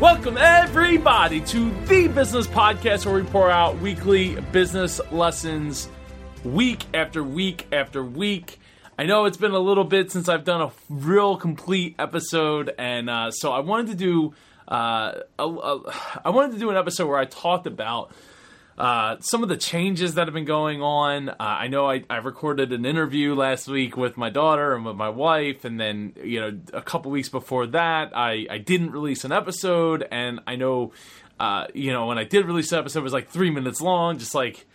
Welcome, 0.00 0.36
everybody, 0.36 1.40
to 1.40 1.70
the 1.86 2.08
business 2.08 2.48
podcast 2.48 3.06
where 3.06 3.14
we 3.14 3.22
pour 3.22 3.48
out 3.48 3.78
weekly 3.78 4.34
business 4.50 5.00
lessons 5.12 5.88
week 6.44 6.84
after 6.92 7.22
week 7.22 7.68
after 7.72 8.02
week. 8.02 8.58
I 8.98 9.06
know 9.06 9.24
it's 9.26 9.36
been 9.36 9.52
a 9.52 9.58
little 9.58 9.84
bit 9.84 10.10
since 10.10 10.28
I've 10.28 10.44
done 10.44 10.60
a 10.60 10.72
real 10.90 11.36
complete 11.36 11.94
episode, 11.98 12.74
and 12.76 13.08
uh, 13.08 13.30
so 13.30 13.52
I 13.52 13.60
wanted 13.60 13.92
to 13.92 13.94
do 13.94 14.34
uh, 14.66 15.20
a, 15.38 15.44
a, 15.44 15.94
I 16.24 16.30
wanted 16.30 16.52
to 16.54 16.58
do 16.58 16.70
an 16.70 16.76
episode 16.76 17.06
where 17.06 17.18
I 17.18 17.24
talked 17.24 17.66
about 17.66 18.10
uh, 18.76 19.16
some 19.20 19.42
of 19.42 19.48
the 19.48 19.56
changes 19.56 20.14
that 20.14 20.26
have 20.26 20.34
been 20.34 20.44
going 20.44 20.82
on. 20.82 21.28
Uh, 21.28 21.34
I 21.38 21.68
know 21.68 21.88
I, 21.88 22.02
I, 22.10 22.16
recorded 22.16 22.72
an 22.72 22.84
interview 22.84 23.34
last 23.34 23.68
week 23.68 23.96
with 23.96 24.16
my 24.16 24.30
daughter 24.30 24.74
and 24.74 24.84
with 24.84 24.96
my 24.96 25.10
wife, 25.10 25.64
and 25.64 25.78
then 25.78 26.14
you 26.22 26.40
know 26.40 26.60
a 26.72 26.82
couple 26.82 27.12
weeks 27.12 27.28
before 27.28 27.68
that, 27.68 28.16
I, 28.16 28.46
I 28.50 28.58
didn't 28.58 28.90
release 28.90 29.24
an 29.24 29.30
episode, 29.30 30.06
and 30.10 30.40
I 30.46 30.56
know 30.56 30.92
uh, 31.38 31.66
you 31.72 31.92
know 31.92 32.06
when 32.06 32.18
I 32.18 32.24
did 32.24 32.46
release 32.46 32.72
an 32.72 32.80
episode, 32.80 33.00
it 33.00 33.04
was 33.04 33.12
like 33.12 33.28
three 33.28 33.50
minutes 33.50 33.80
long, 33.80 34.18
just 34.18 34.34
like 34.34 34.66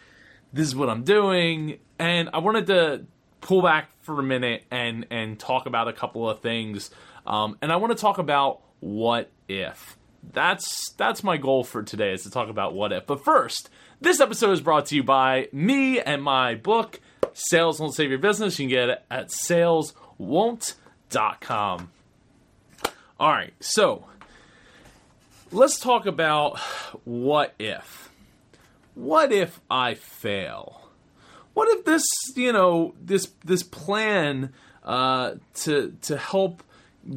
this 0.54 0.66
is 0.66 0.76
what 0.76 0.90
I'm 0.90 1.04
doing, 1.04 1.80
and 1.98 2.30
I 2.34 2.38
wanted 2.38 2.68
to 2.68 3.06
pull 3.42 3.62
back 3.62 3.90
for 4.04 4.18
a 4.18 4.24
minute 4.24 4.64
and 4.72 5.08
and 5.12 5.38
talk 5.38 5.66
about 5.66 5.90
a 5.90 5.94
couple 5.94 6.30
of 6.30 6.40
things, 6.40 6.90
um, 7.28 7.58
and 7.62 7.70
I 7.70 7.76
want 7.76 7.96
to 7.96 8.02
talk 8.02 8.18
about 8.18 8.62
what 8.80 9.30
if. 9.50 9.98
That's 10.32 10.92
that's 10.98 11.24
my 11.24 11.38
goal 11.38 11.64
for 11.64 11.82
today 11.82 12.14
is 12.14 12.24
to 12.24 12.30
talk 12.30 12.50
about 12.50 12.74
what 12.74 12.92
if. 12.92 13.08
But 13.08 13.24
first, 13.24 13.70
this 14.00 14.20
episode 14.20 14.52
is 14.52 14.62
brought 14.62 14.86
to 14.88 14.96
you 14.96 15.04
by 15.04 15.48
me 15.52 16.00
and 16.00 16.22
my 16.22 16.56
book, 16.56 17.00
Sales 17.34 17.80
Won't 17.80 17.96
Save 17.96 18.10
Your 18.10 18.20
Business. 18.20 18.60
You 18.60 18.66
can 18.66 18.70
get 18.70 18.90
it 18.90 19.06
at 19.10 19.30
saleswon't.com. 19.30 21.92
All 23.20 23.32
right, 23.32 23.54
so 23.60 24.06
let's 25.52 25.80
talk 25.80 26.06
about 26.06 26.60
what 27.04 27.56
if. 27.58 28.12
What 28.94 29.32
if 29.32 29.60
I 29.70 29.96
fail? 29.96 30.90
What 31.54 31.68
if 31.78 31.86
this, 31.86 32.06
you 32.36 32.54
know, 32.54 32.94
this 33.02 33.32
this 33.44 33.64
plan 33.64 34.54
uh, 34.84 35.36
to 35.56 35.98
to 36.04 36.18
help 36.18 36.64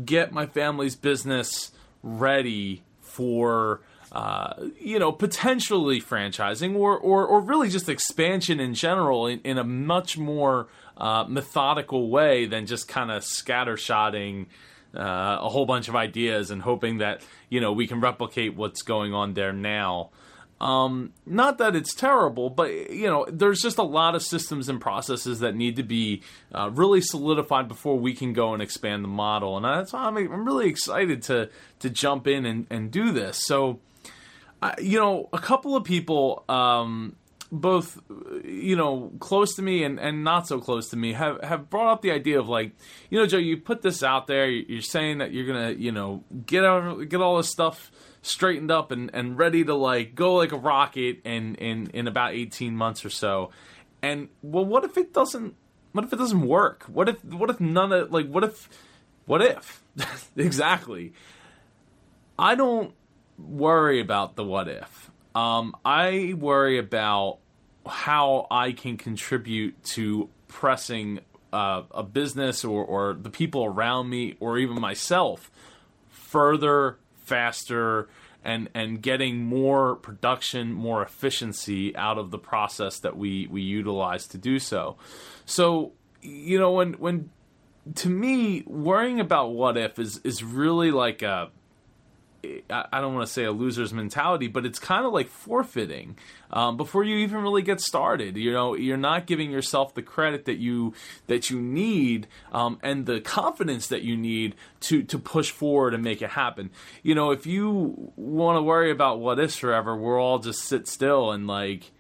get 0.04 0.32
my 0.32 0.46
family's 0.46 0.96
business 0.96 1.72
ready 2.02 2.82
for 3.12 3.80
uh, 4.12 4.52
you 4.78 4.98
know, 4.98 5.10
potentially 5.10 5.98
franchising 5.98 6.76
or, 6.76 6.98
or, 6.98 7.26
or 7.26 7.40
really 7.40 7.70
just 7.70 7.88
expansion 7.88 8.60
in 8.60 8.74
general 8.74 9.26
in, 9.26 9.40
in 9.40 9.56
a 9.56 9.64
much 9.64 10.18
more 10.18 10.68
uh, 10.98 11.24
methodical 11.26 12.10
way 12.10 12.44
than 12.44 12.66
just 12.66 12.86
kind 12.88 13.10
of 13.10 13.22
scattershotting 13.22 14.46
uh, 14.94 15.38
a 15.40 15.48
whole 15.48 15.64
bunch 15.64 15.88
of 15.88 15.96
ideas 15.96 16.50
and 16.50 16.60
hoping 16.60 16.98
that, 16.98 17.22
you 17.48 17.58
know, 17.58 17.72
we 17.72 17.86
can 17.86 18.00
replicate 18.00 18.54
what's 18.54 18.82
going 18.82 19.14
on 19.14 19.32
there 19.32 19.52
now. 19.52 20.10
Um, 20.62 21.12
not 21.26 21.58
that 21.58 21.74
it's 21.74 21.92
terrible, 21.92 22.48
but 22.48 22.90
you 22.90 23.08
know, 23.08 23.26
there's 23.28 23.60
just 23.60 23.78
a 23.78 23.82
lot 23.82 24.14
of 24.14 24.22
systems 24.22 24.68
and 24.68 24.80
processes 24.80 25.40
that 25.40 25.56
need 25.56 25.74
to 25.74 25.82
be 25.82 26.22
uh, 26.54 26.70
really 26.70 27.00
solidified 27.00 27.66
before 27.66 27.98
we 27.98 28.14
can 28.14 28.32
go 28.32 28.54
and 28.54 28.62
expand 28.62 29.02
the 29.02 29.08
model. 29.08 29.56
And 29.56 29.64
that's 29.64 29.92
why 29.92 30.04
I'm, 30.04 30.16
I'm 30.16 30.46
really 30.46 30.68
excited 30.68 31.22
to 31.24 31.50
to 31.80 31.90
jump 31.90 32.28
in 32.28 32.46
and, 32.46 32.68
and 32.70 32.92
do 32.92 33.10
this. 33.10 33.42
So, 33.44 33.80
you 34.80 35.00
know, 35.00 35.28
a 35.32 35.38
couple 35.38 35.74
of 35.74 35.82
people, 35.82 36.44
um, 36.48 37.16
both 37.52 38.00
you 38.44 38.74
know, 38.74 39.12
close 39.20 39.54
to 39.56 39.62
me 39.62 39.84
and, 39.84 40.00
and 40.00 40.24
not 40.24 40.48
so 40.48 40.58
close 40.58 40.88
to 40.88 40.96
me, 40.96 41.12
have 41.12 41.38
have 41.42 41.68
brought 41.68 41.92
up 41.92 42.00
the 42.00 42.10
idea 42.10 42.40
of 42.40 42.48
like, 42.48 42.72
you 43.10 43.18
know, 43.18 43.26
Joe, 43.26 43.36
you 43.36 43.58
put 43.58 43.82
this 43.82 44.02
out 44.02 44.26
there, 44.26 44.48
you're 44.48 44.80
saying 44.80 45.18
that 45.18 45.32
you're 45.32 45.46
gonna, 45.46 45.72
you 45.72 45.92
know, 45.92 46.24
get 46.46 46.64
out, 46.64 47.06
get 47.10 47.20
all 47.20 47.36
this 47.36 47.50
stuff 47.50 47.92
straightened 48.22 48.70
up 48.70 48.90
and, 48.90 49.10
and 49.12 49.36
ready 49.36 49.64
to 49.64 49.74
like 49.74 50.14
go 50.14 50.36
like 50.36 50.52
a 50.52 50.56
rocket 50.56 51.20
in, 51.24 51.54
in 51.56 51.88
in 51.88 52.08
about 52.08 52.32
18 52.32 52.74
months 52.74 53.04
or 53.04 53.10
so. 53.10 53.50
And 54.00 54.30
well, 54.40 54.64
what 54.64 54.84
if 54.84 54.96
it 54.96 55.12
doesn't? 55.12 55.54
What 55.92 56.06
if 56.06 56.12
it 56.12 56.16
doesn't 56.16 56.46
work? 56.46 56.84
What 56.84 57.10
if 57.10 57.22
what 57.22 57.50
if 57.50 57.60
none 57.60 57.92
of 57.92 58.10
like 58.10 58.28
what 58.28 58.44
if 58.44 58.70
what 59.26 59.42
if 59.42 59.82
exactly? 60.36 61.12
I 62.38 62.54
don't 62.54 62.94
worry 63.38 64.00
about 64.00 64.36
the 64.36 64.44
what 64.44 64.68
if. 64.68 65.10
Um, 65.34 65.74
I 65.84 66.34
worry 66.36 66.78
about 66.78 67.38
how 67.86 68.46
I 68.50 68.72
can 68.72 68.96
contribute 68.96 69.82
to 69.84 70.28
pressing 70.48 71.20
uh, 71.52 71.82
a 71.90 72.02
business 72.02 72.64
or, 72.64 72.84
or 72.84 73.14
the 73.14 73.30
people 73.30 73.64
around 73.64 74.08
me 74.08 74.36
or 74.40 74.58
even 74.58 74.80
myself 74.80 75.50
further, 76.08 76.96
faster, 77.24 78.08
and 78.44 78.68
and 78.74 79.02
getting 79.02 79.44
more 79.44 79.96
production, 79.96 80.72
more 80.72 81.02
efficiency 81.02 81.94
out 81.94 82.18
of 82.18 82.30
the 82.30 82.38
process 82.38 82.98
that 83.00 83.16
we 83.16 83.46
we 83.48 83.62
utilize 83.62 84.26
to 84.28 84.38
do 84.38 84.58
so. 84.58 84.96
So 85.44 85.92
you 86.22 86.58
know 86.58 86.72
when 86.72 86.94
when 86.94 87.30
to 87.96 88.08
me 88.08 88.62
worrying 88.66 89.20
about 89.20 89.48
what 89.48 89.76
if 89.76 89.98
is 89.98 90.18
is 90.24 90.42
really 90.42 90.90
like 90.90 91.22
a 91.22 91.50
I 92.44 93.00
don't 93.00 93.14
want 93.14 93.26
to 93.26 93.32
say 93.32 93.44
a 93.44 93.52
loser's 93.52 93.92
mentality, 93.92 94.48
but 94.48 94.66
it's 94.66 94.80
kind 94.80 95.06
of 95.06 95.12
like 95.12 95.28
forfeiting 95.28 96.16
um, 96.50 96.76
before 96.76 97.04
you 97.04 97.18
even 97.18 97.38
really 97.38 97.62
get 97.62 97.80
started. 97.80 98.36
You 98.36 98.52
know, 98.52 98.74
you're 98.74 98.96
not 98.96 99.26
giving 99.26 99.50
yourself 99.52 99.94
the 99.94 100.02
credit 100.02 100.46
that 100.46 100.58
you 100.58 100.92
that 101.28 101.50
you 101.50 101.60
need 101.60 102.26
um, 102.52 102.80
and 102.82 103.06
the 103.06 103.20
confidence 103.20 103.86
that 103.88 104.02
you 104.02 104.16
need 104.16 104.56
to 104.80 105.04
to 105.04 105.18
push 105.18 105.50
forward 105.52 105.94
and 105.94 106.02
make 106.02 106.20
it 106.20 106.30
happen. 106.30 106.70
You 107.02 107.14
know, 107.14 107.30
if 107.30 107.46
you 107.46 108.12
want 108.16 108.56
to 108.56 108.62
worry 108.62 108.90
about 108.90 109.20
what 109.20 109.38
is 109.38 109.56
forever, 109.56 109.96
we'll 109.96 110.16
all 110.16 110.40
just 110.40 110.62
sit 110.64 110.88
still 110.88 111.30
and 111.30 111.46
like 111.46 111.92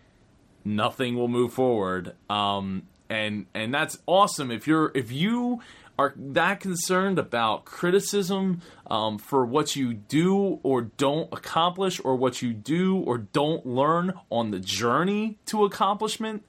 nothing 0.64 1.14
will 1.16 1.28
move 1.28 1.52
forward. 1.52 2.14
Um, 2.28 2.82
and 3.08 3.46
and 3.54 3.72
that's 3.72 3.98
awesome 4.06 4.50
if 4.50 4.66
you're 4.66 4.90
if 4.94 5.12
you 5.12 5.60
are 5.98 6.14
that 6.16 6.60
concerned 6.60 7.18
about 7.18 7.64
criticism 7.64 8.62
um, 8.90 9.18
for 9.18 9.44
what 9.44 9.76
you 9.76 9.94
do 9.94 10.60
or 10.62 10.82
don't 10.82 11.28
accomplish, 11.32 12.00
or 12.02 12.16
what 12.16 12.42
you 12.42 12.52
do 12.52 12.98
or 12.98 13.18
don't 13.18 13.66
learn 13.66 14.14
on 14.30 14.50
the 14.50 14.60
journey 14.60 15.38
to 15.46 15.64
accomplishment, 15.64 16.44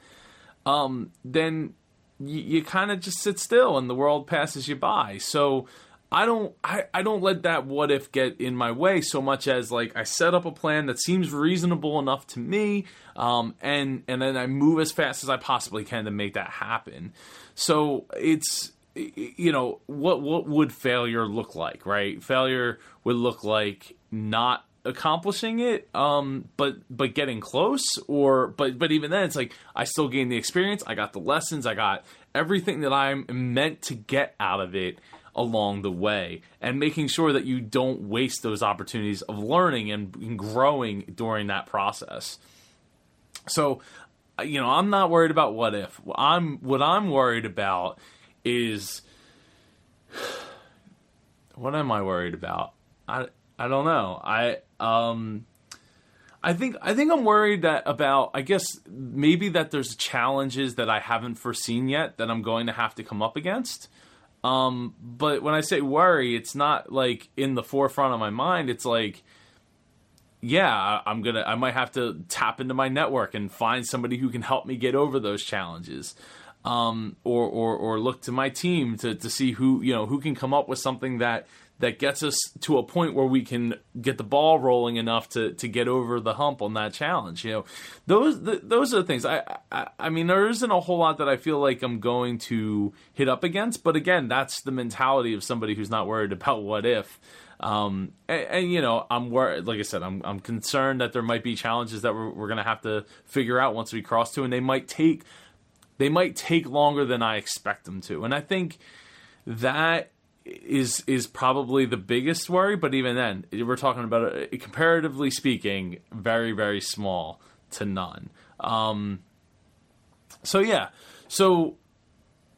um, 0.66 1.12
then 1.26 1.74
you, 2.20 2.40
you 2.40 2.64
kind 2.64 2.92
of 2.92 3.00
just 3.00 3.20
sit 3.20 3.40
still 3.40 3.78
and 3.78 3.90
the 3.90 3.96
world 3.96 4.28
passes 4.28 4.68
you 4.68 4.76
by. 4.76 5.18
So 5.18 5.68
I 6.14 6.28
don't 6.28 6.54
I, 6.64 6.86
I 6.94 7.02
don't 7.02 7.24
let 7.24 7.42
that 7.44 7.66
what 7.66 7.92
if 7.92 8.12
get 8.12 8.40
in 8.40 8.56
my 8.56 8.72
way 8.72 9.02
so 9.02 9.20
much 9.20 9.48
as 9.48 9.72
like 9.72 9.96
I 9.96 10.04
set 10.04 10.36
up 10.36 10.46
a 10.46 10.52
plan 10.52 10.86
that 10.86 11.00
seems 11.00 11.32
reasonable 11.32 11.98
enough 11.98 12.28
to 12.28 12.40
me 12.40 12.86
um, 13.16 13.56
and 13.62 14.04
and 14.08 14.22
then 14.22 14.38
I 14.38 14.46
move 14.46 14.80
as 14.80 14.92
fast 14.92 15.24
as 15.24 15.30
I 15.30 15.38
possibly 15.38 15.84
can 15.84 16.06
to 16.06 16.12
make 16.12 16.36
that 16.36 16.50
happen. 16.50 17.14
So 17.56 18.06
it's 18.16 18.72
you 18.96 19.52
know 19.52 19.80
what 19.88 20.22
what 20.22 20.48
would 20.48 20.72
failure 20.74 21.26
look 21.26 21.56
like 21.56 21.86
right? 21.86 22.24
Failure 22.24 22.80
would 23.04 23.16
look 23.16 23.44
like 23.44 23.96
not 24.12 24.66
accomplishing 24.86 25.60
it 25.62 25.88
um 25.96 26.50
but 26.58 26.76
but 26.90 27.14
getting 27.14 27.40
close 27.40 27.86
or 28.10 28.48
but 28.48 28.78
but 28.78 28.92
even 28.92 29.10
then 29.10 29.24
it's 29.24 29.36
like 29.36 29.54
i 29.78 29.86
still 29.86 30.10
gained 30.10 30.30
the 30.30 30.36
experience 30.36 30.84
i 30.86 30.94
got 30.94 31.14
the 31.14 31.22
lessons 31.22 31.66
i 31.66 31.74
got 31.74 32.04
everything 32.36 32.82
that 32.82 32.92
i'm 32.92 33.26
meant 33.32 33.82
to 33.82 33.96
get 33.96 34.36
out 34.42 34.60
of 34.60 34.76
it 34.76 35.00
along 35.36 35.82
the 35.82 35.92
way 35.92 36.42
and 36.62 36.80
making 36.80 37.08
sure 37.08 37.34
that 37.34 37.46
you 37.46 37.60
don't 37.60 38.02
waste 38.02 38.44
those 38.44 38.62
opportunities 38.62 39.22
of 39.24 39.38
learning 39.38 39.92
and, 39.92 40.38
growing 40.38 41.02
during 41.16 41.48
that 41.48 41.66
process. 41.66 42.38
So 43.48 43.82
you 44.44 44.60
know 44.60 44.68
i'm 44.68 44.90
not 44.90 45.12
worried 45.12 45.32
about 45.32 45.54
what 45.54 45.76
if. 45.76 46.02
I'm 46.16 46.58
what 46.58 46.82
i'm 46.82 47.12
worried 47.12 47.46
about 47.46 48.00
is 48.44 49.02
what 51.56 51.76
am 51.76 51.92
I 51.92 52.02
worried 52.02 52.34
about? 52.34 52.74
I 53.08 53.28
I 53.58 53.68
don't 53.68 53.86
know. 53.86 54.20
I 54.24 54.58
um 54.80 55.46
I 56.44 56.54
think 56.54 56.76
I 56.82 56.94
think 56.94 57.12
I'm 57.12 57.24
worried 57.24 57.62
that 57.62 57.84
about 57.86 58.32
I 58.34 58.42
guess 58.42 58.66
maybe 58.90 59.50
that 59.50 59.72
there's 59.72 59.96
challenges 59.96 60.76
that 60.76 60.90
I 60.90 61.00
haven't 61.00 61.36
foreseen 61.36 61.88
yet 61.88 62.18
that 62.18 62.30
I'm 62.30 62.42
going 62.42 62.68
to 62.68 62.74
have 62.74 62.96
to 62.96 63.04
come 63.04 63.22
up 63.22 63.38
against. 63.38 63.88
Um, 64.44 64.94
but 65.02 65.42
when 65.42 65.54
I 65.54 65.62
say 65.62 65.80
worry, 65.80 66.36
it's 66.36 66.54
not 66.54 66.92
like 66.92 67.30
in 67.38 67.56
the 67.56 67.64
forefront 67.64 68.14
of 68.14 68.20
my 68.20 68.30
mind. 68.30 68.70
It's 68.70 68.84
like, 68.84 69.24
yeah, 70.42 71.00
I'm 71.06 71.22
gonna 71.22 71.44
I 71.48 71.56
might 71.56 71.76
have 71.76 71.94
to 71.94 72.26
tap 72.28 72.60
into 72.60 72.74
my 72.74 72.90
network 72.90 73.36
and 73.36 73.50
find 73.50 73.86
somebody 73.86 74.18
who 74.18 74.30
can 74.30 74.42
help 74.42 74.66
me 74.66 74.76
get 74.76 74.96
over 74.96 75.20
those 75.20 75.44
challenges 75.44 76.16
um, 76.66 77.16
or, 77.24 77.46
or 77.46 77.76
or 77.76 78.00
look 78.00 78.22
to 78.24 78.32
my 78.32 78.50
team 78.50 78.98
to, 78.98 79.16
to 79.16 79.30
see 79.30 79.52
who 79.54 79.82
you 79.82 79.94
know 79.94 80.06
who 80.06 80.20
can 80.20 80.36
come 80.36 80.54
up 80.54 80.68
with 80.68 80.80
something 80.80 81.18
that 81.20 81.48
that 81.80 82.00
gets 82.00 82.24
us 82.24 82.38
to 82.62 82.78
a 82.78 82.84
point 82.84 83.14
where 83.14 83.26
we 83.26 83.42
can 83.42 83.74
get 84.00 84.18
the 84.18 84.24
ball 84.24 84.60
rolling 84.60 84.96
enough 84.96 85.28
to, 85.30 85.52
to 85.54 85.68
get 85.68 85.88
over 85.88 86.20
the 86.20 86.36
hump 86.36 86.62
on 86.62 86.76
that 86.76 86.94
challenge. 86.94 87.44
You 87.44 87.52
know, 87.52 87.66
those 88.06 88.42
the, 88.42 88.62
those 88.64 88.94
are 88.94 88.98
the 88.98 89.04
things. 89.04 89.26
I, 89.26 89.44
I 89.72 89.90
I 90.00 90.10
mean, 90.10 90.28
there 90.28 90.48
isn't 90.48 90.72
a 90.72 90.80
whole 90.80 91.00
lot 91.00 91.18
that 91.18 91.28
I 91.28 91.36
feel 91.36 91.60
like 91.60 91.82
I'm 91.82 92.00
going 92.00 92.38
to 92.40 92.94
hit 93.12 93.28
up 93.28 93.44
against, 93.44 93.84
but 93.84 93.96
again, 93.96 94.28
that's 94.28 94.62
the 94.62 94.72
mentality 94.72 95.34
of 95.34 95.44
somebody 95.44 95.76
who's 95.76 95.90
not 95.90 96.08
worried 96.08 96.32
about 96.32 96.64
what 96.64 96.86
if. 96.86 97.20
Um, 97.60 98.12
and, 98.28 98.42
and, 98.48 98.72
you 98.72 98.82
know, 98.82 99.08
I'm 99.10 99.30
worried. 99.30 99.66
Like 99.66 99.80
I 99.80 99.84
said, 99.84 100.04
I'm 100.04 100.22
I'm 100.24 100.40
concerned 100.40 101.02
that 101.02 101.12
there 101.12 101.22
might 101.22 101.44
be 101.44 101.56
challenges 101.56 102.04
that 102.04 102.14
we're, 102.14 102.30
we're 102.30 102.48
going 102.48 102.58
to 102.58 102.64
have 102.64 102.82
to 102.82 103.06
figure 103.26 103.60
out 103.60 103.76
once 103.76 103.92
we 103.92 104.02
cross 104.02 104.34
to, 104.34 104.44
and 104.44 104.54
they 104.54 104.60
might 104.60 104.88
take 104.88 105.24
they 105.98 106.10
might 106.10 106.36
take 106.36 106.68
longer 106.68 107.06
than 107.06 107.22
I 107.22 107.38
expect 107.38 107.86
them 107.86 108.02
to. 108.02 108.26
And 108.26 108.34
I 108.34 108.42
think 108.42 108.78
that 109.46 110.12
is 110.46 111.04
is 111.08 111.28
probably 111.28 111.86
the 111.86 111.98
biggest 111.98 112.50
worry. 112.50 112.76
But 112.76 112.94
even 112.94 113.16
then, 113.16 113.46
we're 113.66 113.78
talking 113.78 114.04
about 114.04 114.36
a, 114.36 114.58
comparatively 114.58 115.32
speaking, 115.32 116.00
very 116.12 116.52
very 116.52 116.82
small 116.82 117.42
to 117.72 117.86
none. 117.86 118.30
Um, 118.60 119.20
so 120.44 120.60
yeah, 120.60 120.90
so 121.28 121.78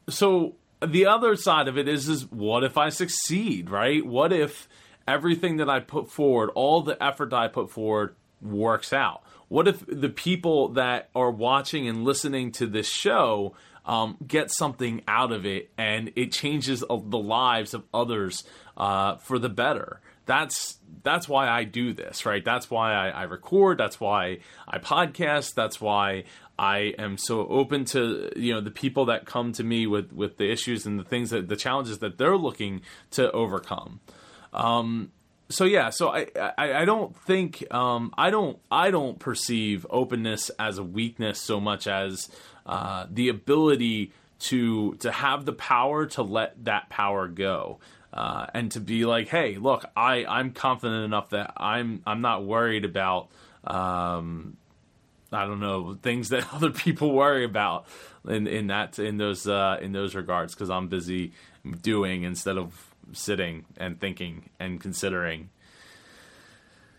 so 0.10 0.56
the 0.82 1.06
other 1.06 1.36
side 1.36 1.68
of 1.68 1.78
it 1.78 1.88
is 1.88 2.10
is 2.10 2.30
what 2.32 2.64
if 2.64 2.78
I 2.78 2.90
succeed, 2.90 3.70
right? 3.70 4.06
What 4.06 4.34
if 4.34 4.68
everything 5.08 5.58
that 5.58 5.70
I 5.70 5.80
put 5.80 6.10
forward, 6.10 6.50
all 6.56 6.82
the 6.82 7.02
effort 7.04 7.30
that 7.30 7.40
I 7.40 7.48
put 7.48 7.70
forward 7.70 8.16
works 8.46 8.94
out? 8.94 9.24
What 9.48 9.68
if 9.68 9.84
the 9.88 10.10
people 10.10 10.70
that 10.70 11.10
are 11.16 11.32
watching 11.32 11.88
and 11.88 12.04
listening 12.04 12.52
to 12.54 12.68
this 12.68 12.90
show 12.90 13.56
um, 13.86 14.18
get 14.26 14.52
something 14.52 15.02
out 15.08 15.32
of 15.32 15.46
it 15.46 15.72
and 15.78 16.12
it 16.16 16.32
changes 16.32 16.80
the 16.80 17.18
lives 17.18 17.74
of 17.74 17.84
others 17.94 18.44
uh, 18.78 19.18
for 19.18 19.38
the 19.38 19.50
better? 19.50 20.02
That's 20.26 20.80
that's 21.04 21.30
why 21.30 21.48
I 21.48 21.66
do 21.66 21.94
this, 21.94 22.26
right? 22.26 22.44
That's 22.44 22.72
why 22.72 22.94
I, 22.94 23.10
I 23.10 23.24
record. 23.24 23.78
That's 23.78 24.00
why 24.00 24.40
I 24.68 24.80
podcast. 24.80 25.54
That's 25.54 25.80
why 25.80 26.24
I 26.58 26.94
am 26.98 27.18
so 27.18 27.46
open 27.48 27.86
to 27.86 28.32
you 28.36 28.54
know 28.54 28.62
the 28.62 28.72
people 28.72 29.06
that 29.06 29.26
come 29.26 29.52
to 29.54 29.64
me 29.64 29.86
with 29.86 30.12
with 30.14 30.38
the 30.38 30.52
issues 30.52 30.86
and 30.86 31.00
the 31.00 31.04
things 31.04 31.30
that 31.30 31.48
the 31.48 31.56
challenges 31.56 32.00
that 32.00 32.18
they're 32.18 32.38
looking 32.38 32.82
to 33.12 33.32
overcome. 33.32 34.00
Um, 34.52 35.12
so 35.50 35.66
yeah, 35.66 35.90
so 35.90 36.10
I, 36.10 36.28
I, 36.58 36.74
I 36.82 36.86
don't 36.86 37.16
think 37.16 37.72
um, 37.74 38.14
I 38.18 38.30
don't 38.30 38.58
I 38.72 38.92
don't 38.92 39.20
perceive 39.20 39.86
openness 39.90 40.50
as 40.58 40.78
a 40.78 40.84
weakness 40.84 41.40
so 41.40 41.60
much 41.60 41.88
as 41.88 42.30
uh, 42.66 43.06
the 43.10 43.30
ability 43.30 44.12
to 44.40 44.96
to 44.96 45.12
have 45.12 45.46
the 45.46 45.54
power 45.54 46.08
to 46.08 46.24
let 46.24 46.66
that 46.66 46.90
power 46.90 47.28
go. 47.28 47.80
Uh, 48.12 48.46
and 48.54 48.72
to 48.72 48.80
be 48.80 49.04
like, 49.04 49.28
hey, 49.28 49.58
look, 49.58 49.84
I, 49.94 50.24
I'm 50.24 50.52
confident 50.54 51.04
enough 51.04 51.32
that 51.32 51.52
I'm 51.58 52.02
I'm 52.06 52.22
not 52.22 52.46
worried 52.46 52.86
about 52.86 53.28
um, 53.66 54.56
I 55.34 55.46
don't 55.46 55.60
know 55.60 55.96
things 56.02 56.30
that 56.30 56.46
other 56.54 56.72
people 56.72 57.12
worry 57.12 57.44
about 57.44 57.88
in 58.28 58.48
in 58.48 58.68
that 58.68 59.00
in 59.00 59.18
those 59.18 59.48
uh, 59.48 59.78
in 59.82 59.92
those 59.92 60.16
regards 60.16 60.54
because 60.54 60.70
I'm 60.70 60.88
busy 60.88 61.34
doing 61.82 62.24
instead 62.24 62.58
of 62.58 62.95
sitting 63.14 63.66
and 63.78 64.00
thinking 64.00 64.50
and 64.60 64.80
considering. 64.80 65.50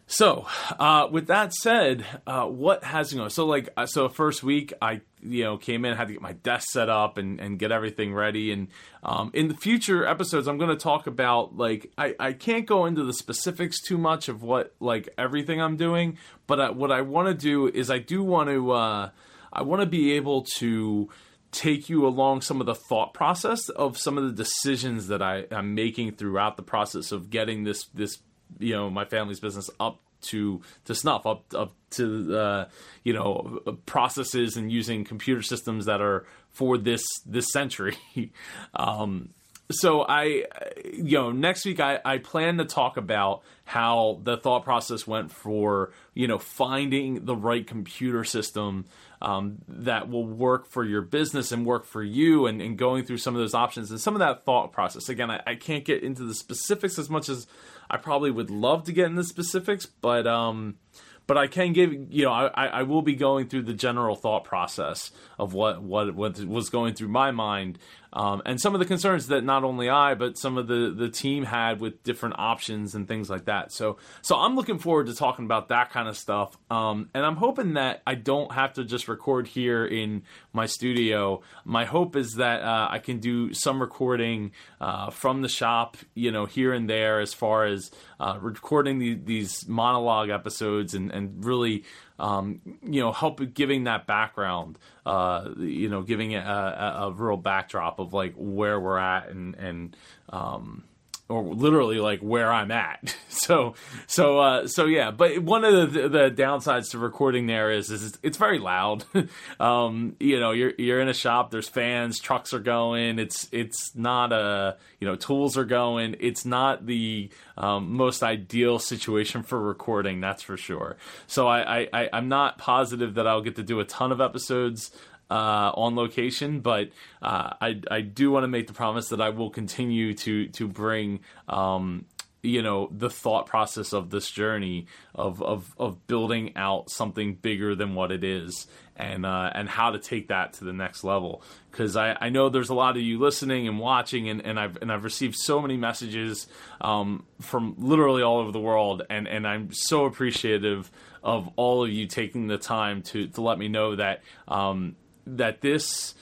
So, 0.09 0.47
uh, 0.79 1.09
with 1.11 1.27
that 1.27 1.53
said, 1.53 2.07
uh, 2.29 2.45
what 2.45 2.85
has 2.85 3.13
you 3.13 3.19
know? 3.19 3.27
So, 3.27 3.45
like, 3.45 3.71
uh, 3.77 3.87
so 3.87 4.09
first 4.09 4.45
week, 4.45 4.73
I 4.81 5.01
you 5.21 5.43
know 5.43 5.57
came 5.57 5.85
in, 5.85 5.97
had 5.97 6.07
to 6.07 6.15
get 6.15 6.23
my 6.23 6.33
desk 6.33 6.69
set 6.71 6.89
up 6.89 7.19
and 7.19 7.41
and 7.41 7.59
get 7.59 7.73
everything 7.73 8.15
ready. 8.15 8.53
And 8.53 8.69
um, 9.03 9.33
in 9.35 9.49
the 9.49 9.55
future 9.55 10.07
episodes, 10.07 10.47
I'm 10.47 10.59
going 10.59 10.71
to 10.71 10.77
talk 10.77 11.09
about 11.09 11.57
like 11.57 11.91
I 11.99 12.15
I 12.21 12.33
can't 12.35 12.67
go 12.67 12.87
into 12.87 13.03
the 13.03 13.13
specifics 13.13 13.83
too 13.83 13.99
much 13.99 14.29
of 14.29 14.45
what 14.45 14.77
like 14.79 15.09
everything 15.19 15.61
I'm 15.61 15.77
doing, 15.77 16.19
but 16.47 16.61
I, 16.61 16.71
what 16.71 16.93
I 16.93 17.01
want 17.01 17.27
to 17.27 17.35
do 17.35 17.67
is 17.67 17.91
I 17.91 17.99
do 17.99 18.23
want 18.23 18.49
to 18.49 18.71
uh, 18.71 19.11
I 19.53 19.63
want 19.63 19.81
to 19.81 19.87
be 19.87 20.13
able 20.13 20.45
to 20.59 21.09
take 21.53 21.89
you 21.89 22.07
along 22.07 22.43
some 22.43 22.61
of 22.61 22.67
the 22.67 22.75
thought 22.75 23.15
process 23.15 23.69
of 23.69 23.97
some 23.99 24.19
of 24.19 24.25
the 24.25 24.33
decisions 24.33 25.09
that 25.09 25.23
I 25.23 25.45
am 25.51 25.75
making 25.75 26.13
throughout 26.13 26.57
the 26.57 26.63
process 26.63 27.13
of 27.13 27.31
getting 27.31 27.65
this 27.65 27.87
this 27.95 28.19
you 28.59 28.75
know 28.75 28.91
my 28.91 29.05
family's 29.05 29.41
business 29.41 29.71
up 29.81 30.01
to 30.23 30.61
to 30.85 30.95
snuff 30.95 31.27
up 31.27 31.45
up 31.55 31.75
to 31.91 32.37
uh, 32.37 32.69
you 33.05 33.13
know 33.13 33.61
processes 33.87 34.57
and 34.57 34.71
using 34.71 35.05
computer 35.05 35.43
systems 35.43 35.87
that 35.87 36.01
are 36.01 36.27
for 36.51 36.79
this 36.79 37.05
this 37.25 37.47
century. 37.53 37.97
um, 38.75 39.31
so 39.71 40.03
I, 40.03 40.45
you 40.85 41.19
know, 41.19 41.33
next 41.33 41.65
week 41.65 41.81
I, 41.81 41.99
I 42.05 42.19
plan 42.19 42.59
to 42.59 42.65
talk 42.65 42.97
about 42.97 43.43
how 43.65 44.21
the 44.23 44.37
thought 44.37 44.63
process 44.63 45.07
went 45.07 45.33
for 45.33 45.93
you 46.15 46.29
know 46.29 46.39
finding 46.39 47.25
the 47.25 47.35
right 47.35 47.67
computer 47.67 48.23
system 48.23 48.85
um, 49.21 49.59
that 49.67 50.09
will 50.09 50.27
work 50.27 50.67
for 50.69 50.85
your 50.85 51.03
business 51.03 51.51
and 51.51 51.67
work 51.67 51.85
for 51.85 52.03
you 52.03 52.47
and, 52.47 52.63
and, 52.63 52.77
going 52.79 53.05
through 53.05 53.19
some 53.19 53.35
of 53.35 53.41
those 53.41 53.55
options 53.55 53.91
and 53.91 54.01
some 54.01 54.15
of 54.15 54.21
that 54.21 54.45
thought 54.45 54.73
process. 54.73 55.09
Again, 55.09 55.31
I, 55.31 55.43
I, 55.47 55.55
can't 55.55 55.87
get 55.87 56.03
into 56.03 56.25
the 56.25 56.35
specifics 56.35 56.99
as 56.99 57.09
much 57.09 57.31
as 57.31 57.47
I 57.91 57.97
probably 57.97 58.31
would 58.31 58.51
love 58.51 58.85
to 58.85 58.93
get 58.93 59.07
into 59.07 59.25
specifics, 59.25 59.87
but 59.87 60.27
um, 60.27 60.77
but 61.27 61.37
I 61.37 61.47
can 61.47 61.73
give 61.73 61.93
you 61.93 62.25
know 62.25 62.33
I, 62.33 62.67
I 62.67 62.83
will 62.83 63.03
be 63.03 63.15
going 63.15 63.49
through 63.49 63.63
the 63.63 63.75
general 63.75 64.15
thought 64.15 64.45
process 64.45 65.11
of 65.39 65.55
what 65.55 65.83
what 65.83 66.15
what 66.15 66.39
was 66.41 66.71
going 66.71 66.95
through 66.95 67.09
my 67.09 67.31
mind 67.31 67.79
um, 68.17 68.41
and 68.47 68.59
some 68.59 68.75
of 68.75 68.79
the 68.79 68.87
concerns 68.87 69.27
that 69.29 69.45
not 69.45 69.63
only 69.63 69.91
I 69.91 70.15
but 70.15 70.39
some 70.39 70.57
of 70.57 70.67
the 70.69 70.95
the 70.97 71.11
team 71.11 71.45
had 71.45 71.81
with 71.81 72.03
different 72.03 72.37
options 72.39 72.95
and 72.95 73.07
things 73.07 73.29
like 73.29 73.45
that. 73.45 73.73
So 73.73 73.99
so 74.23 74.37
I'm 74.37 74.57
looking 74.57 74.79
forward 74.79 75.07
to 75.07 75.15
talking 75.15 75.45
about 75.45 75.69
that 75.69 75.91
kind 75.91 76.09
of 76.09 76.17
stuff. 76.17 76.57
Um, 76.71 77.11
and 77.13 77.27
I'm 77.27 77.37
hoping 77.37 77.75
that 77.75 78.03
I 78.07 78.15
don't 78.15 78.53
have 78.53 78.73
to 78.75 78.85
just 78.85 79.07
record 79.07 79.47
here 79.47 79.85
in 79.85 80.23
my 80.53 80.65
studio. 80.65 81.43
My 81.65 81.85
hope 81.85 82.17
is 82.17 82.37
that 82.37 82.63
uh, 82.63 82.89
I 82.91 83.01
can 83.01 83.19
do 83.19 83.53
some 83.53 83.81
recording 83.81 84.53
uh, 84.81 85.11
from 85.11 85.43
the 85.43 85.49
shop, 85.49 85.99
you 86.15 86.31
know, 86.31 86.47
here 86.47 86.73
and 86.73 86.89
there, 86.89 87.21
as 87.21 87.35
far 87.35 87.67
as 87.67 87.91
uh, 88.19 88.39
recording 88.41 88.99
the, 88.99 89.15
these 89.15 89.69
monologue 89.69 90.31
episodes 90.31 90.95
and 90.95 91.13
and 91.17 91.45
really 91.45 91.85
um, 92.19 92.61
you 92.83 93.01
know, 93.01 93.13
help 93.13 93.41
giving 93.53 93.85
that 93.85 94.07
background, 94.07 94.79
uh, 95.05 95.51
you 95.59 95.89
know, 95.89 96.03
giving 96.03 96.33
it 96.33 96.45
a, 96.45 97.03
a, 97.03 97.13
real 97.13 97.37
backdrop 97.37 97.99
of 97.99 98.15
like 98.15 98.35
where 98.37 98.81
we're 98.81 98.99
at 98.99 99.29
and 99.29 99.55
and 99.57 99.97
um, 100.31 100.85
or 101.29 101.43
literally 101.43 101.99
like 101.99 102.21
where 102.21 102.53
I'm 102.53 102.71
at. 102.71 103.17
so 103.29 103.75
so 104.07 104.39
uh, 104.39 104.67
so 104.69 104.87
yeah. 104.87 105.11
But 105.11 105.41
one 105.41 105.65
of 105.65 105.93
the, 105.93 106.09
the 106.09 106.31
downsides 106.31 106.91
to 106.91 106.99
recording 106.99 107.47
there 107.47 107.71
is 107.71 107.91
is 107.91 108.19
it's 108.23 108.39
very 108.39 108.59
loud. 108.59 109.05
um, 109.61 110.17
you 110.21 110.39
know, 110.39 110.53
you're 110.53 110.73
you're 110.79 111.01
in 111.01 111.09
a 111.09 111.15
shop. 111.15 111.51
There's 111.51 111.69
fans, 111.69 112.21
trucks 112.21 112.55
are 112.55 112.61
going. 112.61 113.19
It's 113.19 113.49
it's 113.53 113.95
not 113.95 114.33
a 114.33 114.77
you 115.01 115.07
know 115.07 115.17
tools 115.17 115.57
are 115.57 115.65
going. 115.65 116.17
It's 116.21 116.45
not 116.45 116.87
the 116.87 117.31
um, 117.57 117.93
most 117.93 118.23
ideal 118.23 118.79
situation 118.79 119.43
for 119.43 119.61
recording. 119.61 120.21
That's 120.21 120.43
for 120.43 120.57
sure. 120.57 120.97
So 121.27 121.49
I, 121.49 121.89
I 121.93 122.09
I'm 122.13 122.29
not 122.29 122.59
positive 122.59 123.15
that 123.15 123.27
I'll 123.27 123.43
get 123.43 123.57
to 123.57 123.63
do 123.63 123.81
a 123.81 123.85
ton 123.85 124.13
of 124.13 124.21
episodes 124.21 124.91
uh, 125.31 125.73
on 125.75 125.97
location, 125.97 126.61
but 126.61 126.91
uh, 127.23 127.51
I 127.61 127.81
I 127.91 128.01
do 128.01 128.31
want 128.31 128.45
to 128.45 128.49
make 128.49 128.67
the 128.67 128.73
promise 128.73 129.09
that 129.09 129.21
I 129.21 129.31
will 129.31 129.51
continue 129.51 130.15
to 130.15 130.49
to 130.49 130.69
bring 130.69 131.21
um, 131.49 132.07
you 132.47 132.63
know 132.63 132.89
the 132.93 133.11
thought 133.11 133.47
process 133.47 133.93
of 133.93 134.11
this 134.11 134.31
journey 134.31 134.87
of 135.15 135.43
of 135.43 135.75
of 135.79 136.07
building 136.07 136.57
out 136.57 136.91
something 136.91 137.35
bigger 137.35 137.75
than 137.75 137.95
what 137.95 138.13
it 138.13 138.23
is 138.23 138.67
and 138.95 139.27
uh, 139.27 139.51
and 139.55 139.69
how 139.69 139.91
to 139.91 139.99
take 139.99 140.29
that 140.29 140.55
to 140.55 140.65
the 140.65 140.73
next 140.73 141.05
level. 141.05 141.43
Because 141.71 141.97
I, 141.97 142.17
I 142.21 142.29
know 142.31 142.49
there's 142.49 142.71
a 142.71 142.75
lot 142.75 142.97
of 142.97 143.03
you 143.03 143.19
listening 143.19 143.69
and 143.69 143.79
watching 143.79 144.29
and, 144.29 144.41
and 144.45 144.59
I've 144.59 144.79
and 144.81 144.93
I've 144.93 145.05
received 145.05 145.37
so 145.37 145.61
many 145.61 145.77
messages 145.77 146.47
um, 146.81 147.25
from 147.41 147.75
literally 147.79 148.23
all 148.23 148.39
over 148.39 148.53
the 148.53 148.61
world 148.61 149.03
and 149.11 149.27
and 149.27 149.47
I'm 149.47 149.73
so 149.73 150.05
appreciative 150.05 150.91
of 151.23 151.49
all 151.57 151.85
of 151.85 151.91
you 151.91 152.07
taking 152.07 152.47
the 152.47 152.59
time 152.59 153.03
to 153.03 153.27
to 153.29 153.41
let 153.41 153.59
me 153.59 153.69
know 153.69 153.97
that 153.97 154.23
um, 154.47 154.97
that 155.27 155.61
this 155.61 156.15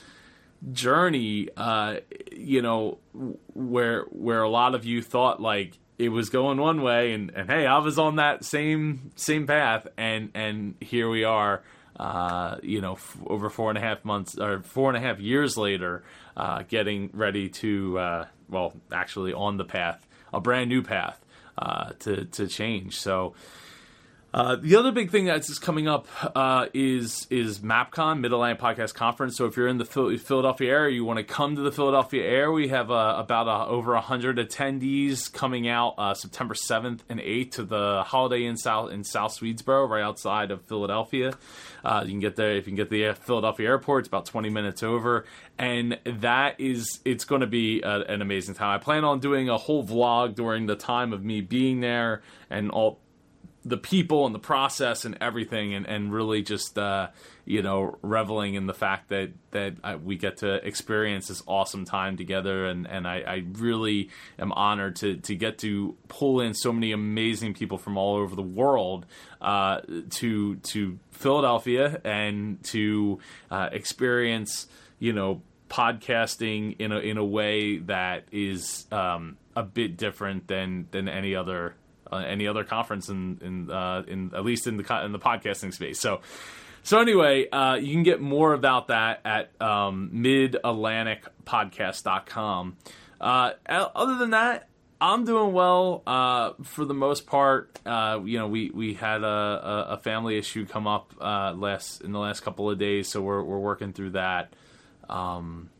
journey, 0.73 1.49
uh, 1.57 1.97
you 2.33 2.63
know, 2.63 2.99
where 3.53 4.03
where 4.11 4.43
a 4.43 4.49
lot 4.49 4.75
of 4.75 4.85
you 4.85 5.03
thought 5.03 5.41
like 5.41 5.79
it 5.99 6.09
was 6.09 6.29
going 6.29 6.59
one 6.59 6.83
way, 6.83 7.13
and, 7.13 7.31
and 7.35 7.51
hey, 7.51 7.67
I 7.67 7.79
was 7.79 7.99
on 7.99 8.17
that 8.17 8.45
same 8.45 9.13
same 9.17 9.47
path, 9.47 9.87
and 9.97 10.31
and 10.35 10.75
here 10.81 11.09
we 11.09 11.25
are, 11.25 11.63
uh, 11.99 12.57
you 12.63 12.81
know, 12.81 12.95
f- 12.95 13.19
over 13.27 13.51
four 13.51 13.71
and 13.71 13.79
a 13.79 13.81
half 13.81 14.05
months 14.05 14.37
or 14.39 14.63
four 14.63 14.89
and 14.89 14.97
a 14.97 15.01
half 15.07 15.21
years 15.21 15.57
later, 15.57 16.03
uh, 16.37 16.63
getting 16.69 17.11
ready 17.13 17.49
to, 17.49 17.99
uh, 17.99 18.27
well, 18.49 18.75
actually 18.93 19.33
on 19.33 19.57
the 19.57 19.65
path, 19.65 20.07
a 20.33 20.41
brand 20.41 20.69
new 20.69 20.83
path 20.83 21.25
uh, 21.59 21.91
to 22.01 22.25
to 22.25 22.49
change. 22.49 22.99
So 22.99 23.35
Uh, 24.35 24.57
the 24.57 24.75
other 24.75 24.91
big 24.91 25.13
thing 25.13 25.27
that's 25.27 25.61
coming 25.61 25.87
up 25.87 26.09
uh, 26.35 26.67
is 26.75 27.25
is 27.31 27.61
MapCon 27.61 28.19
Mid 28.19 28.33
Atlantic 28.33 28.61
Podcast 28.61 28.93
Conference. 28.93 29.37
So 29.37 29.47
if 29.47 29.57
you're 29.57 29.69
in 29.69 29.79
the 29.79 29.85
Philadelphia 29.85 30.73
area, 30.73 30.93
you 30.93 31.05
want 31.05 31.19
to 31.19 31.25
come 31.25 31.55
to 31.55 31.63
the 31.63 31.71
Philadelphia 31.71 32.25
area. 32.25 32.51
We 32.51 32.67
have 32.67 32.91
uh, 32.91 33.15
about 33.17 33.47
uh, 33.47 33.69
over 33.69 33.95
hundred 33.99 34.39
attendees 34.39 35.33
coming 35.33 35.69
out 35.69 35.95
uh, 35.99 36.15
September 36.15 36.55
7th 36.55 37.03
and 37.09 37.21
8th 37.21 37.53
to 37.53 37.63
the 37.63 38.03
Holiday 38.05 38.47
Inn 38.47 38.57
South 38.57 38.91
in 38.91 39.05
South 39.05 39.39
Swedesboro, 39.39 39.89
right 39.89 40.03
outside 40.03 40.51
of 40.51 40.63
Philadelphia. 40.63 41.39
Uh, 41.85 42.03
you 42.05 42.11
can 42.11 42.21
get 42.21 42.35
there 42.35 42.57
if 42.57 42.67
you 42.67 42.73
can 42.73 42.75
get 42.75 42.91
the 42.91 43.13
Philadelphia 43.13 43.69
airport. 43.69 44.01
It's 44.01 44.09
about 44.09 44.27
20 44.27 44.51
minutes 44.51 44.83
over, 44.83 45.27
and 45.61 45.97
that 46.05 46.59
is 46.59 46.99
it's 47.05 47.25
going 47.25 47.43
to 47.43 47.47
be 47.47 47.83
a, 47.83 48.01
an 48.01 48.21
amazing 48.21 48.57
time. 48.57 48.75
I 48.75 48.83
plan 48.83 49.05
on 49.05 49.21
doing 49.21 49.49
a 49.49 49.59
whole 49.59 49.87
vlog 49.87 50.35
during 50.35 50.67
the 50.67 50.75
time 50.75 51.13
of 51.13 51.25
me 51.25 51.41
being 51.41 51.79
there 51.79 52.23
and 52.51 52.73
all 52.73 52.99
the 53.65 53.79
people 53.79 54.27
and 54.27 54.35
the 54.35 54.41
process 54.41 55.05
and 55.05 55.17
everything, 55.21 55.75
and, 55.75 55.87
and 55.87 56.13
really 56.13 56.43
just 56.43 56.79
uh, 56.79 57.09
you 57.45 57.63
know 57.63 57.97
reveling 58.03 58.55
in 58.55 58.67
the 58.67 58.75
fact 58.75 59.09
that 59.09 59.33
that 59.53 59.75
I, 59.83 59.97
we 59.97 60.17
get 60.17 60.39
to 60.39 60.55
experience 60.67 61.29
this 61.29 61.43
awesome 61.47 61.85
time 61.85 62.17
together, 62.17 62.67
and 62.67 62.87
and 62.87 63.09
I, 63.09 63.21
I, 63.21 63.45
really 63.53 64.11
am 64.39 64.53
honored 64.53 64.97
to 64.97 65.17
to 65.17 65.35
get 65.35 65.59
to 65.59 65.97
pull 66.09 66.41
in 66.41 66.55
so 66.55 66.73
many 66.73 66.93
amazing 66.93 67.55
people 67.55 67.79
from 67.79 67.97
all 67.97 68.17
over 68.17 68.37
the 68.37 68.43
world 68.43 69.07
uh, 69.41 69.81
to 70.11 70.57
to 70.57 70.99
Philadelphia 71.11 72.01
and 72.05 72.63
to 72.65 73.19
uh, 73.51 73.71
experience 73.73 74.67
you 74.99 75.13
know 75.13 75.41
podcasting 75.71 76.77
in 76.79 76.93
a 76.93 76.99
in 76.99 77.17
a 77.17 77.25
way 77.25 77.79
that 77.79 78.25
is 78.31 78.87
um, 78.93 79.37
a 79.57 79.63
bit 79.63 79.97
different 79.97 80.47
than 80.49 80.87
than 80.91 81.09
any 81.09 81.35
other 81.35 81.75
uh, 82.13 82.17
any 82.17 82.47
other 82.47 82.65
conference 82.65 83.09
in 83.09 83.39
in 83.43 83.71
uh, 83.71 84.03
in 84.07 84.35
at 84.35 84.45
least 84.45 84.67
in 84.67 84.77
the 84.77 85.05
in 85.05 85.13
the 85.13 85.19
podcasting 85.19 85.73
space. 85.73 85.99
So. 86.01 86.21
So 86.87 87.01
anyway, 87.01 87.49
uh, 87.49 87.77
you 87.77 87.95
can 87.95 88.03
get 88.03 88.21
more 88.21 88.53
about 88.53 88.89
that 88.89 89.23
at 89.25 89.59
um, 89.59 90.11
midatlanticpodcast.com. 90.13 92.77
Uh, 93.19 93.53
other 93.67 94.19
than 94.19 94.33
that, 94.33 94.69
I'm 95.01 95.25
doing 95.25 95.53
well 95.53 96.03
uh, 96.07 96.53
for 96.63 96.85
the 96.85 96.95
most 96.95 97.27
part. 97.27 97.79
Uh, 97.85 98.21
you 98.25 98.39
know, 98.39 98.49
we, 98.49 98.71
we 98.71 98.95
had 98.95 99.23
a, 99.23 99.87
a 99.91 99.97
family 99.99 100.39
issue 100.39 100.67
come 100.67 100.87
up 100.87 101.13
uh, 101.21 101.53
last 101.53 102.03
in 102.03 102.13
the 102.13 102.19
last 102.19 102.41
couple 102.41 102.71
of 102.71 102.79
days, 102.79 103.09
so 103.09 103.21
we're 103.21 103.43
we're 103.43 103.59
working 103.59 103.93
through 103.93 104.11
that. 104.11 104.55
Um, 105.09 105.71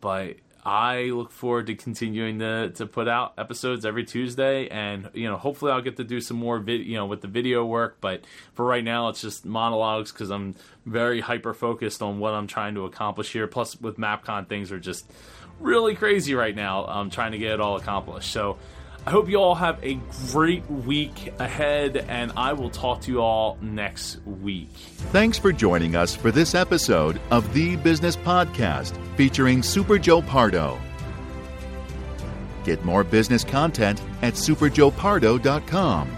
but 0.00 0.36
I 0.64 1.04
look 1.06 1.32
forward 1.32 1.66
to 1.66 1.74
continuing 1.74 2.38
to, 2.38 2.70
to 2.70 2.86
put 2.86 3.08
out 3.08 3.34
episodes 3.36 3.84
every 3.84 4.04
Tuesday, 4.04 4.68
and 4.68 5.10
you 5.12 5.28
know, 5.28 5.36
hopefully, 5.36 5.72
I'll 5.72 5.82
get 5.82 5.96
to 5.96 6.04
do 6.04 6.20
some 6.20 6.36
more 6.36 6.60
vid, 6.60 6.86
you 6.86 6.96
know, 6.96 7.06
with 7.06 7.20
the 7.20 7.28
video 7.28 7.64
work. 7.64 7.98
But 8.00 8.22
for 8.54 8.64
right 8.64 8.84
now, 8.84 9.08
it's 9.08 9.20
just 9.20 9.44
monologues 9.44 10.12
because 10.12 10.30
I'm 10.30 10.54
very 10.86 11.20
hyper 11.20 11.52
focused 11.52 12.00
on 12.00 12.20
what 12.20 12.32
I'm 12.34 12.46
trying 12.46 12.74
to 12.76 12.84
accomplish 12.84 13.32
here. 13.32 13.48
Plus, 13.48 13.80
with 13.80 13.96
MapCon, 13.96 14.48
things 14.48 14.70
are 14.70 14.78
just 14.78 15.10
really 15.58 15.96
crazy 15.96 16.34
right 16.34 16.54
now. 16.54 16.84
I'm 16.86 17.10
trying 17.10 17.32
to 17.32 17.38
get 17.38 17.52
it 17.52 17.60
all 17.60 17.76
accomplished. 17.76 18.30
So 18.30 18.58
I 19.04 19.10
hope 19.10 19.28
you 19.28 19.38
all 19.38 19.56
have 19.56 19.82
a 19.82 19.98
great 20.30 20.68
week 20.70 21.32
ahead, 21.40 21.96
and 21.96 22.32
I 22.36 22.52
will 22.52 22.70
talk 22.70 23.00
to 23.02 23.10
you 23.10 23.20
all 23.20 23.58
next 23.60 24.24
week. 24.24 24.70
Thanks 25.10 25.38
for 25.38 25.52
joining 25.52 25.96
us 25.96 26.14
for 26.14 26.30
this 26.30 26.54
episode 26.54 27.20
of 27.32 27.52
The 27.52 27.74
Business 27.76 28.16
Podcast 28.16 28.96
featuring 29.16 29.62
Super 29.62 29.98
Joe 29.98 30.22
Pardo. 30.22 30.78
Get 32.64 32.84
more 32.84 33.02
business 33.02 33.42
content 33.42 34.00
at 34.22 34.34
superjoepardo.com. 34.34 36.16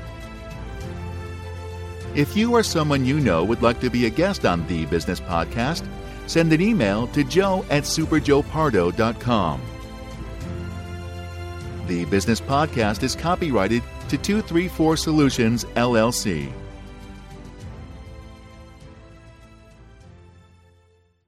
If 2.14 2.36
you 2.36 2.52
or 2.52 2.62
someone 2.62 3.06
you 3.06 3.18
know 3.18 3.44
would 3.44 3.62
like 3.62 3.80
to 3.80 3.88
be 3.88 4.04
a 4.04 4.10
guest 4.10 4.44
on 4.44 4.66
The 4.66 4.84
Business 4.86 5.20
Podcast, 5.20 5.88
send 6.26 6.52
an 6.52 6.60
email 6.60 7.06
to 7.08 7.24
joe 7.24 7.64
at 7.70 7.84
superjoepardo.com. 7.84 9.60
The 11.86 12.06
Business 12.06 12.40
Podcast 12.40 13.02
is 13.02 13.14
copyrighted 13.14 13.82
to 14.08 14.16
234 14.16 14.96
Solutions, 14.96 15.64
LLC. 15.76 16.50